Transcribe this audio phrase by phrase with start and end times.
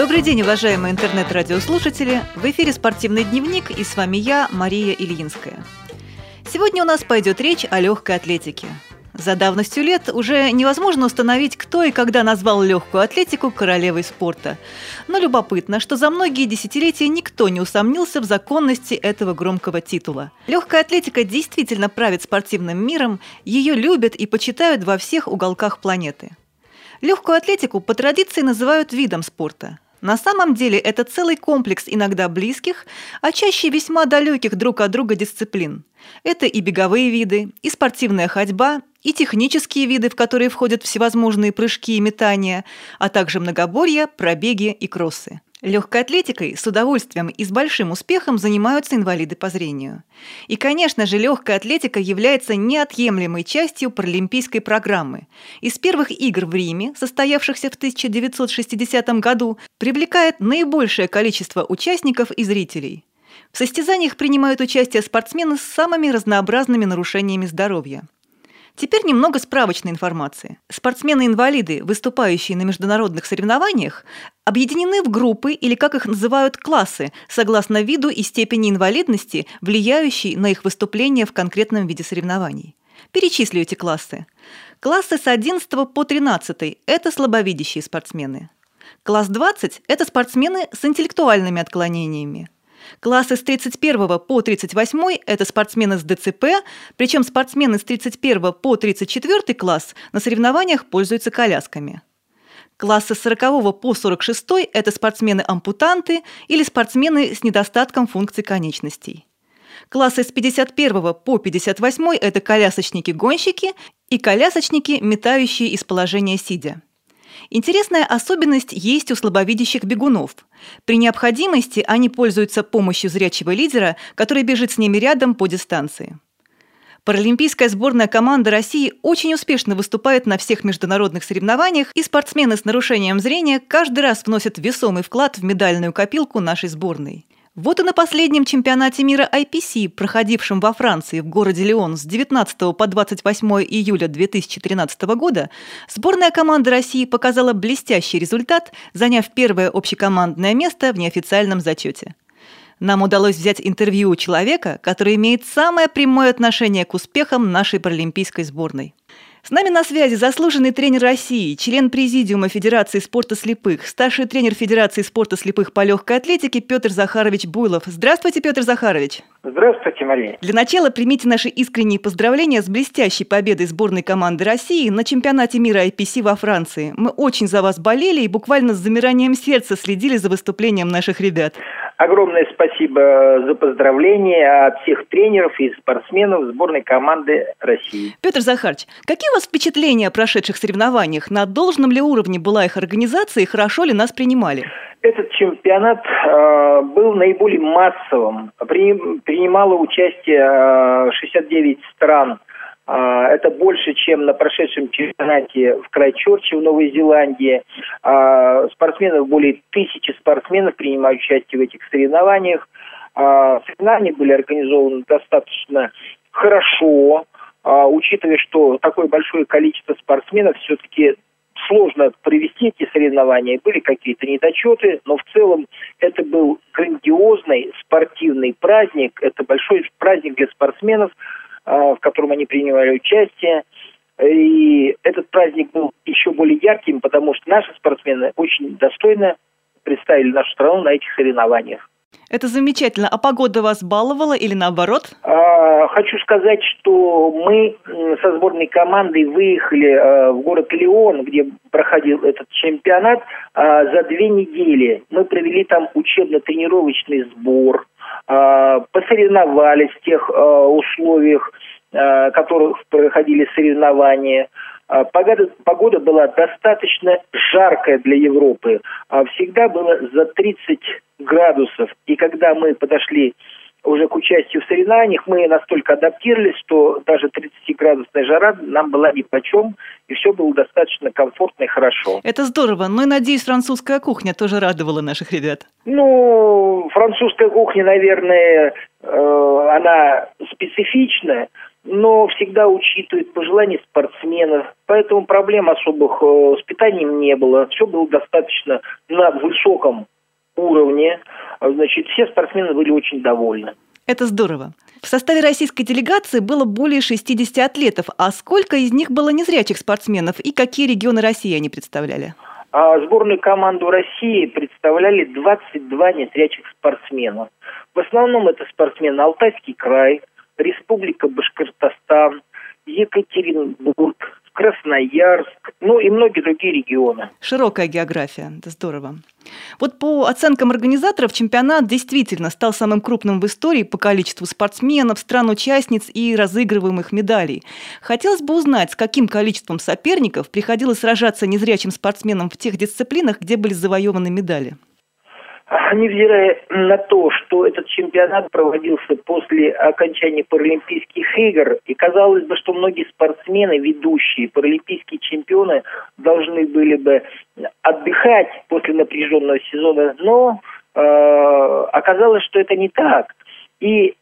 [0.00, 2.22] Добрый день, уважаемые интернет-радиослушатели!
[2.34, 5.62] В эфире «Спортивный дневник» и с вами я, Мария Ильинская.
[6.50, 8.68] Сегодня у нас пойдет речь о легкой атлетике.
[9.12, 14.56] За давностью лет уже невозможно установить, кто и когда назвал легкую атлетику королевой спорта.
[15.06, 20.32] Но любопытно, что за многие десятилетия никто не усомнился в законности этого громкого титула.
[20.46, 26.30] Легкая атлетика действительно правит спортивным миром, ее любят и почитают во всех уголках планеты.
[27.02, 29.78] Легкую атлетику по традиции называют видом спорта.
[30.00, 32.86] На самом деле это целый комплекс иногда близких,
[33.20, 35.84] а чаще весьма далеких друг от друга дисциплин.
[36.24, 41.96] Это и беговые виды, и спортивная ходьба, и технические виды, в которые входят всевозможные прыжки
[41.96, 42.64] и метания,
[42.98, 45.40] а также многоборья, пробеги и кроссы.
[45.62, 50.04] Легкой атлетикой с удовольствием и с большим успехом занимаются инвалиды по зрению.
[50.48, 55.26] И, конечно же, легкая атлетика является неотъемлемой частью паралимпийской программы.
[55.60, 63.04] Из первых игр в Риме, состоявшихся в 1960 году, привлекает наибольшее количество участников и зрителей.
[63.52, 68.04] В состязаниях принимают участие спортсмены с самыми разнообразными нарушениями здоровья.
[68.80, 70.58] Теперь немного справочной информации.
[70.70, 74.06] Спортсмены-инвалиды, выступающие на международных соревнованиях,
[74.46, 80.50] объединены в группы или, как их называют, классы, согласно виду и степени инвалидности, влияющей на
[80.50, 82.74] их выступление в конкретном виде соревнований.
[83.12, 84.24] Перечислю эти классы.
[84.80, 88.48] Классы с 11 по 13– это слабовидящие спортсмены.
[89.02, 92.48] Класс 20– это спортсмены с интеллектуальными отклонениями.
[92.98, 96.44] Классы с 31 по 38– это спортсмены с ДЦП,
[96.96, 102.02] причем спортсмены с 31 по 34 класс на соревнованиях пользуются колясками.
[102.76, 109.26] Классы с 40 по 46– это спортсмены-ампутанты или спортсмены с недостатком функций конечностей.
[109.88, 113.74] Классы с 51 по 58– это колясочники-гонщики
[114.08, 116.82] и колясочники, метающие из положения сидя.
[117.48, 120.36] Интересная особенность есть у слабовидящих бегунов.
[120.84, 126.18] При необходимости они пользуются помощью зрячего лидера, который бежит с ними рядом по дистанции.
[127.04, 133.20] Паралимпийская сборная команда России очень успешно выступает на всех международных соревнованиях, и спортсмены с нарушением
[133.20, 137.26] зрения каждый раз вносят весомый вклад в медальную копилку нашей сборной.
[137.62, 142.74] Вот и на последнем чемпионате мира IPC, проходившем во Франции в городе Лион с 19
[142.74, 145.50] по 28 июля 2013 года,
[145.86, 152.14] сборная команды России показала блестящий результат, заняв первое общекомандное место в неофициальном зачете.
[152.78, 158.44] Нам удалось взять интервью у человека, который имеет самое прямое отношение к успехам нашей паралимпийской
[158.44, 158.94] сборной.
[159.42, 165.00] С нами на связи заслуженный тренер России, член Президиума Федерации спорта слепых, старший тренер Федерации
[165.00, 167.84] спорта слепых по легкой атлетике Петр Захарович Буйлов.
[167.86, 169.22] Здравствуйте, Петр Захарович.
[169.42, 170.36] Здравствуйте, Мария.
[170.42, 175.86] Для начала примите наши искренние поздравления с блестящей победой сборной команды России на чемпионате мира
[175.86, 176.92] IPC во Франции.
[176.98, 181.54] Мы очень за вас болели и буквально с замиранием сердца следили за выступлением наших ребят.
[182.00, 188.14] Огромное спасибо за поздравления от всех тренеров и спортсменов сборной команды России.
[188.22, 191.30] Петр Захарович, какие у вас впечатления о прошедших соревнованиях?
[191.30, 194.64] На должном ли уровне была их организация и хорошо ли нас принимали?
[195.02, 198.52] Этот чемпионат э, был наиболее массовым.
[198.66, 202.38] При, принимало участие э, 69 стран
[202.96, 207.62] это больше, чем на прошедшем чемпионате в Крайчорче в Новой Зеландии.
[208.02, 212.68] А, спортсменов, более тысячи спортсменов принимают участие в этих соревнованиях.
[213.14, 215.92] А, соревнования были организованы достаточно
[216.32, 217.26] хорошо,
[217.62, 221.16] учитывая, что такое большое количество спортсменов все-таки
[221.68, 225.66] сложно провести эти соревнования, были какие-то недочеты, но в целом
[225.98, 231.39] это был грандиозный спортивный праздник, это большой праздник для спортсменов, а,
[231.70, 233.62] в котором они принимали участие.
[234.22, 239.36] И этот праздник был еще более ярким, потому что наши спортсмены очень достойно
[239.82, 241.88] представили нашу страну на этих соревнованиях.
[242.30, 243.08] Это замечательно.
[243.08, 245.16] А погода вас баловала или наоборот?
[245.24, 247.76] А, хочу сказать, что мы
[248.22, 253.20] со сборной командой выехали а, в город Леон, где проходил этот чемпионат,
[253.54, 255.02] а, за две недели.
[255.10, 257.89] Мы провели там учебно-тренировочный сбор, а,
[258.92, 261.50] посоревновались в тех а, условиях,
[261.92, 264.48] а, в которых проходили соревнования.
[265.12, 267.18] Погода, погода была достаточно
[267.52, 268.80] жаркая для Европы.
[269.34, 270.80] Всегда было за 30
[271.20, 271.90] градусов.
[272.06, 273.34] И когда мы подошли
[273.84, 279.22] уже к участию в соревнованиях, мы настолько адаптировались, что даже 30-градусная жара нам была ни
[279.22, 279.76] по чем,
[280.08, 282.20] и все было достаточно комфортно и хорошо.
[282.22, 282.88] Это здорово.
[282.88, 285.66] Ну и, надеюсь, французская кухня тоже радовала наших ребят.
[285.84, 291.48] Ну, французская кухня, наверное, э, она специфичная,
[291.84, 294.66] но всегда учитывает пожелания спортсменов.
[294.86, 297.66] Поэтому проблем особых э, с питанием не было.
[297.68, 300.06] Все было достаточно на высоком
[300.60, 301.20] уровне.
[301.60, 303.74] Значит, все спортсмены были очень довольны.
[304.06, 304.72] Это здорово.
[305.02, 308.06] В составе российской делегации было более 60 атлетов.
[308.18, 312.34] А сколько из них было незрячих спортсменов и какие регионы России они представляли?
[312.72, 317.48] А сборную команду России представляли 22 незрячих спортсмена.
[317.94, 320.20] В основном это спортсмены Алтайский край,
[320.56, 322.42] Республика Башкортостан,
[322.86, 327.30] Екатеринбург, Красноярск, ну и многие другие регионы.
[327.40, 329.14] Широкая география, это здорово.
[329.78, 336.10] Вот по оценкам организаторов, чемпионат действительно стал самым крупным в истории по количеству спортсменов, стран-участниц
[336.12, 337.62] и разыгрываемых медалей.
[338.02, 343.56] Хотелось бы узнать, с каким количеством соперников приходилось сражаться незрячим спортсменам в тех дисциплинах, где
[343.56, 344.76] были завоеваны медали.
[345.70, 352.72] Невзирая на то, что этот чемпионат проводился после окончания Паралимпийских игр, и казалось бы, что
[352.72, 355.84] многие спортсмены, ведущие, паралимпийские чемпионы,
[356.18, 357.22] должны были бы
[357.82, 360.60] отдыхать после напряженного сезона, но
[360.96, 361.00] э,
[361.92, 363.32] оказалось, что это не так.
[363.78, 364.16] И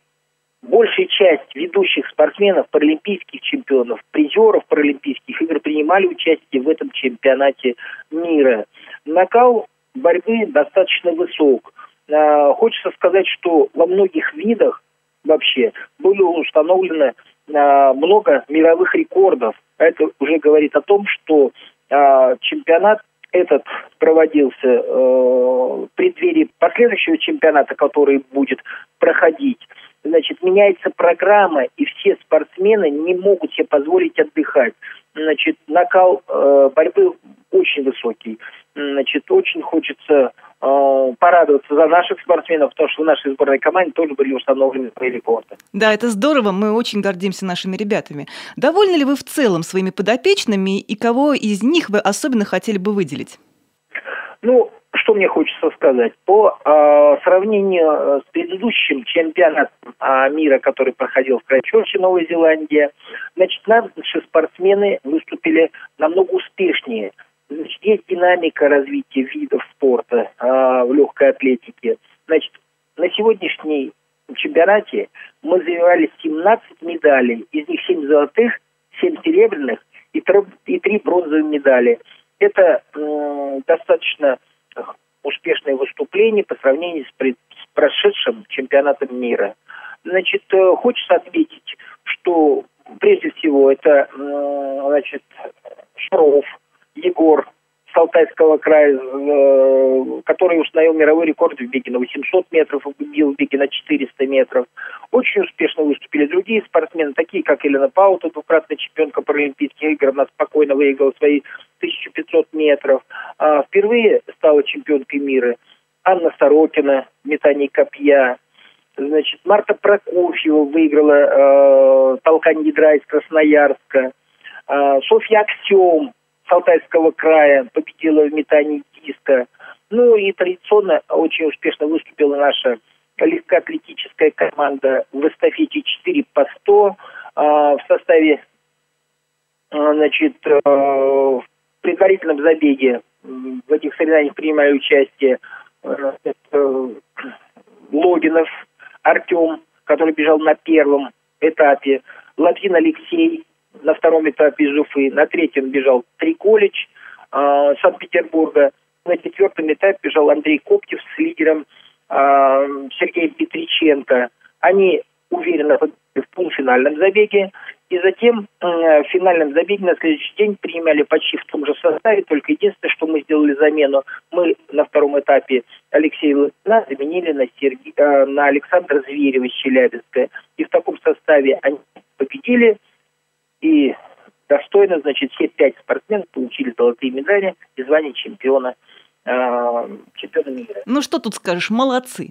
[0.60, 7.74] большая часть ведущих спортсменов, паралимпийских чемпионов, призеров паралимпийских игр принимали участие в этом чемпионате
[8.10, 8.66] мира.
[9.06, 9.66] Накал
[9.98, 11.72] борьбы достаточно высок.
[12.10, 14.82] А, хочется сказать, что во многих видах
[15.24, 17.12] вообще было установлено
[17.54, 19.54] а, много мировых рекордов.
[19.78, 21.52] Это уже говорит о том, что
[21.90, 23.00] а, чемпионат
[23.32, 23.62] этот
[23.98, 28.60] проводился э, в преддверии последующего чемпионата, который будет
[28.98, 29.60] проходить.
[30.04, 34.74] Значит, меняется программа, и все спортсмены не могут себе позволить отдыхать.
[35.14, 37.14] Значит, накал э, борьбы
[37.58, 38.38] очень высокий.
[38.74, 44.14] Значит, очень хочется э, порадоваться за наших спортсменов, потому что в нашей сборной команде тоже
[44.14, 45.56] были установлены свои рекорды.
[45.72, 48.26] Да, это здорово, мы очень гордимся нашими ребятами.
[48.56, 52.92] Довольны ли вы в целом своими подопечными и кого из них вы особенно хотели бы
[52.92, 53.38] выделить?
[54.42, 56.12] Ну, что мне хочется сказать?
[56.24, 62.88] По э, сравнению с предыдущим чемпионатом э, мира, который проходил в Крайчерче, Новой Зеландии,
[63.36, 67.12] значит, наши спортсмены выступили намного успешнее–
[67.50, 71.96] Есть динамика развития видов спорта а, в легкой атлетике.
[72.26, 72.52] Значит,
[72.96, 73.92] на сегодняшней
[74.36, 75.08] чемпионате
[75.42, 77.46] мы завоевали 17 медалей.
[77.52, 78.52] Из них 7 золотых,
[79.00, 81.98] 7 серебряных и 3, и 3 бронзовые медали.
[82.38, 84.38] Это э, достаточно
[85.22, 89.54] успешное выступление по сравнению с, пред, с прошедшим чемпионатом мира.
[90.04, 92.64] Значит, э, хочется отметить, что
[93.00, 95.22] прежде всего это э, значит,
[95.96, 96.44] Шаров,
[97.02, 97.48] Егор
[97.92, 103.36] с Алтайского края, э, который установил мировой рекорд в беге на 800 метров, бил в
[103.36, 104.66] беге на 400 метров.
[105.10, 110.74] Очень успешно выступили другие спортсмены, такие как Елена Паута, двукратная чемпионка Паралимпийских игр, она спокойно
[110.74, 111.40] выиграла свои
[111.78, 113.02] 1500 метров.
[113.38, 115.56] А впервые стала чемпионкой мира
[116.04, 118.38] Анна Сорокина в метании копья.
[118.96, 124.12] Значит, Марта Прокофьева выиграла э, толкань ядра из Красноярска.
[124.68, 126.12] Э, Софья Аксем
[126.48, 129.46] Алтайского края победила в метании диска.
[129.90, 132.78] Ну и традиционно очень успешно выступила наша
[133.18, 136.96] легкоатлетическая команда в эстафете 4 по 100
[137.34, 138.44] а, в составе
[139.70, 141.44] а, значит, а, в
[141.80, 145.38] предварительном забеге в этих соревнованиях принимали участие
[145.82, 146.90] а, это,
[147.92, 148.48] Логинов
[149.02, 152.02] Артем, который бежал на первом этапе,
[152.36, 153.44] Лапин Алексей,
[153.82, 156.88] на втором этапе из Уфы, на третьем бежал Триколич
[157.32, 158.70] э, Санкт-Петербурга,
[159.04, 161.66] на четвертом этапе бежал Андрей Коптев с лидером
[162.10, 162.14] э,
[162.98, 164.28] Сергеем Петриченко.
[164.60, 167.52] Они уверенно в полуфинальном забеге,
[167.90, 172.52] и затем в финальном забеге на следующий день принимали почти в том же составе, только
[172.52, 178.26] единственное, что мы сделали замену, мы на втором этапе Алексея Лытна заменили на, Серги, э,
[178.26, 180.28] на Александра Зверева из Челябинска.
[180.58, 181.78] И в таком составе они
[182.18, 182.76] победили,
[183.60, 183.94] и
[184.48, 188.74] достойно, значит, все пять спортсменов получили золотые медали и звание чемпиона
[189.24, 189.30] э,
[190.14, 190.82] чемпиона мира.
[190.86, 192.30] Ну что тут скажешь, молодцы.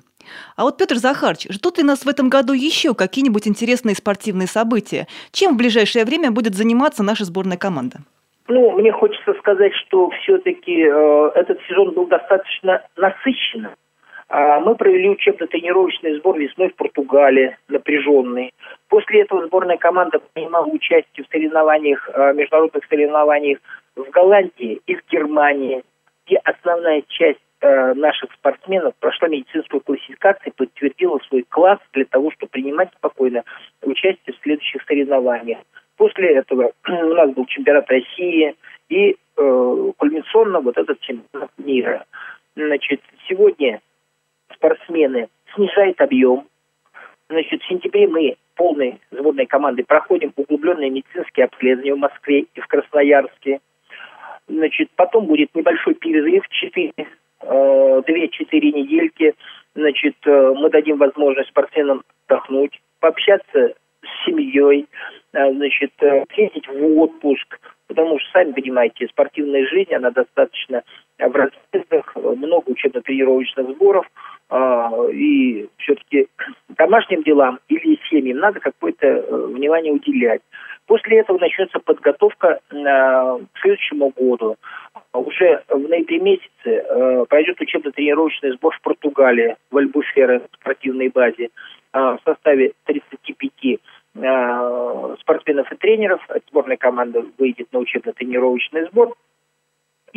[0.56, 5.08] А вот, Петр Захарович, ждут ли нас в этом году еще какие-нибудь интересные спортивные события?
[5.32, 8.00] Чем в ближайшее время будет заниматься наша сборная команда?
[8.48, 13.72] Ну, мне хочется сказать, что все-таки э, этот сезон был достаточно насыщенным.
[14.30, 18.54] А мы провели учебно-тренировочный сбор весной в Португалии, напряженный.
[18.90, 23.60] После этого сборная команда принимала участие в соревнованиях, а, международных соревнованиях
[23.96, 25.84] в Голландии и в Германии,
[26.26, 32.50] где основная часть э, наших спортсменов прошла медицинскую классификацию, подтвердила свой класс для того, чтобы
[32.52, 33.44] принимать спокойно
[33.82, 35.60] участие в следующих соревнованиях.
[35.96, 38.56] После этого у нас был чемпионат России
[38.90, 42.06] и э, кульминационно вот этот чемпионат мира.
[42.56, 43.80] Значит, сегодня
[44.68, 46.46] спортсмены снижают объем.
[47.30, 52.68] Значит, в сентябре мы полной сборной команды проходим углубленные медицинские обследования в Москве и в
[52.68, 53.60] Красноярске.
[54.48, 59.36] Значит, потом будет небольшой перерыв, 4, э, 2-4 недельки.
[59.76, 64.88] Значит, э, мы дадим возможность спортсменам отдохнуть, пообщаться с семьей,
[65.34, 70.84] э, значит, э, съездить в отпуск, потому что, сами понимаете, спортивная жизнь, она достаточно
[71.20, 74.08] в разъездах, много учебно-тренировочных сборов,
[75.12, 76.28] и все-таки
[76.70, 80.42] домашним делам или семьям надо какое-то э, внимание уделять.
[80.86, 84.56] После этого начнется подготовка к следующему году.
[85.14, 91.50] Уже в ноябре месяце э, пройдет учебно-тренировочный сбор в Португалии, в Альбуфере, спортивной базе,
[91.94, 93.80] э, в составе 35
[95.20, 96.28] спортсменов и тренеров.
[96.50, 99.14] Сборная команда выйдет на учебно-тренировочный сбор.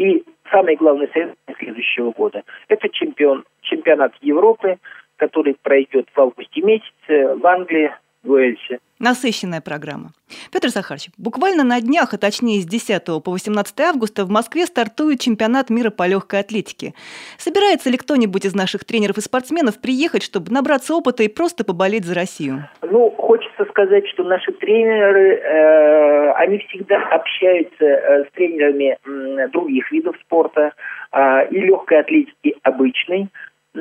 [0.00, 4.78] И самый главный совет следующего года– это чемпион, чемпионат Европы,
[5.16, 7.92] который пройдет в августе месяце в Англии,
[8.24, 8.80] Уэльсе.
[8.98, 10.10] Насыщенная программа.
[10.52, 15.20] Петр Захарович, буквально на днях, а точнее с 10 по 18 августа в Москве стартует
[15.20, 16.92] чемпионат мира по легкой атлетике.
[17.38, 22.04] Собирается ли кто-нибудь из наших тренеров и спортсменов приехать, чтобы набраться опыта и просто поболеть
[22.04, 22.68] за Россию?
[22.82, 29.90] Ну, хочется сказать, что наши тренеры, э, они всегда общаются э, с тренерами э, других
[29.92, 30.72] видов спорта
[31.12, 33.28] э, и легкой атлетики обычной.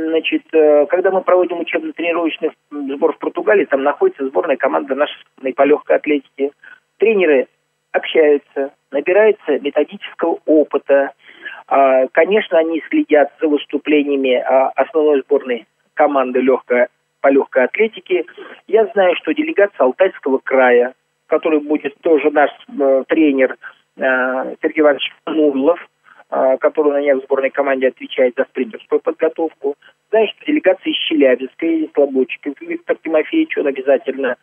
[0.08, 5.18] Значит, э, когда мы проводим учебно-тренировочный сбор в Португалии, там находится сборная команда нашей
[5.56, 6.52] по легкой атлетике.
[6.98, 7.48] Тренеры
[7.92, 11.12] общаются, набираются методического опыта.
[11.68, 15.66] А, конечно, они следят за выступлениями а, основной сборной
[15.96, 16.88] команды легкой,
[17.22, 18.26] по легкой атлетике.
[18.68, 20.94] Я знаю, что делегация Алтайского края,
[21.28, 23.58] который будет тоже наш э, тренер
[23.98, 25.89] э, Сергей Иванович Мурлов,
[26.30, 29.76] который на днях в сборной команде отвечает за спринтерскую подготовку.
[30.10, 34.36] Знаешь, делегация из Челябинска, из Слободчика, Виктор Тимофеевич, он обязательно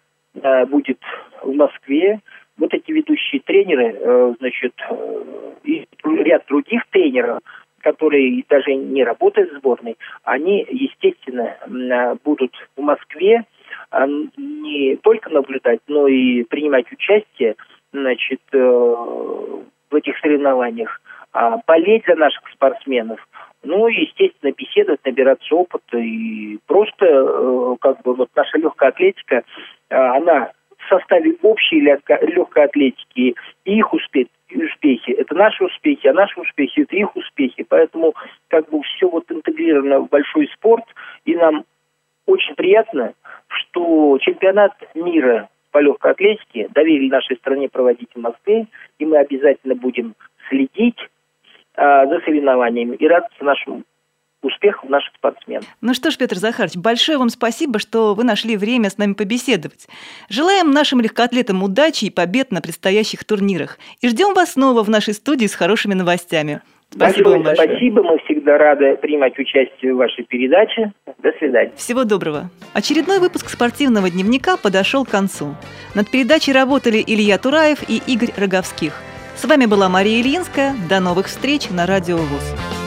[0.42, 0.98] а, будет
[1.42, 2.20] в Москве.
[2.58, 7.40] Вот эти ведущие тренеры, э, значит, э, и ряд других тренеров,
[7.80, 13.44] которые даже не работают в сборной, они, естественно, а, будут в Москве
[14.36, 17.56] не только наблюдать, но и принимать участие
[17.92, 21.00] значит, э, в этих соревнованиях
[21.36, 23.20] а, болеть за наших спортсменов,
[23.62, 29.42] ну и, естественно, беседовать, набираться опыта и просто, э, как бы, вот наша легкая атлетика,
[29.90, 33.34] э, она в составе общей легкой атлетики
[33.66, 35.10] и их успехи.
[35.10, 37.66] Это наши успехи, а наши успехи– это их успехи.
[37.68, 38.14] Поэтому
[38.48, 40.84] как бы все вот интегрировано в большой спорт,
[41.26, 41.64] и нам
[42.24, 43.12] очень приятно,
[43.48, 49.74] что чемпионат мира по легкой атлетике доверили нашей стране проводить в Москве, и мы обязательно
[49.74, 50.14] будем
[50.48, 50.98] следить
[51.76, 53.82] Э, за соревнованиями и радоваться нашему
[54.40, 55.66] успехам наших спортсменов.
[55.82, 59.86] Ну что ж, Петр Захарович, большое вам спасибо, что вы нашли время с нами побеседовать.
[60.30, 63.78] Желаем нашим легкоатлетам удачи и побед на предстоящих турнирах.
[64.00, 66.62] И ждем вас снова в нашей студии с хорошими новостями.
[66.88, 67.68] Спасибо большое вам большое.
[67.68, 70.92] Спасибо, мы всегда рады принимать участие в вашей передаче.
[71.18, 71.72] До свидания.
[71.76, 72.48] Всего доброго.
[72.72, 75.56] Очередной выпуск спортивного дневника подошел к концу.
[75.94, 78.94] Над передачей работали Илья Тураев и Игорь Роговских–
[79.36, 80.74] с вами была Мария Ильинская.
[80.88, 82.85] До новых встреч на Радио ВУЗ.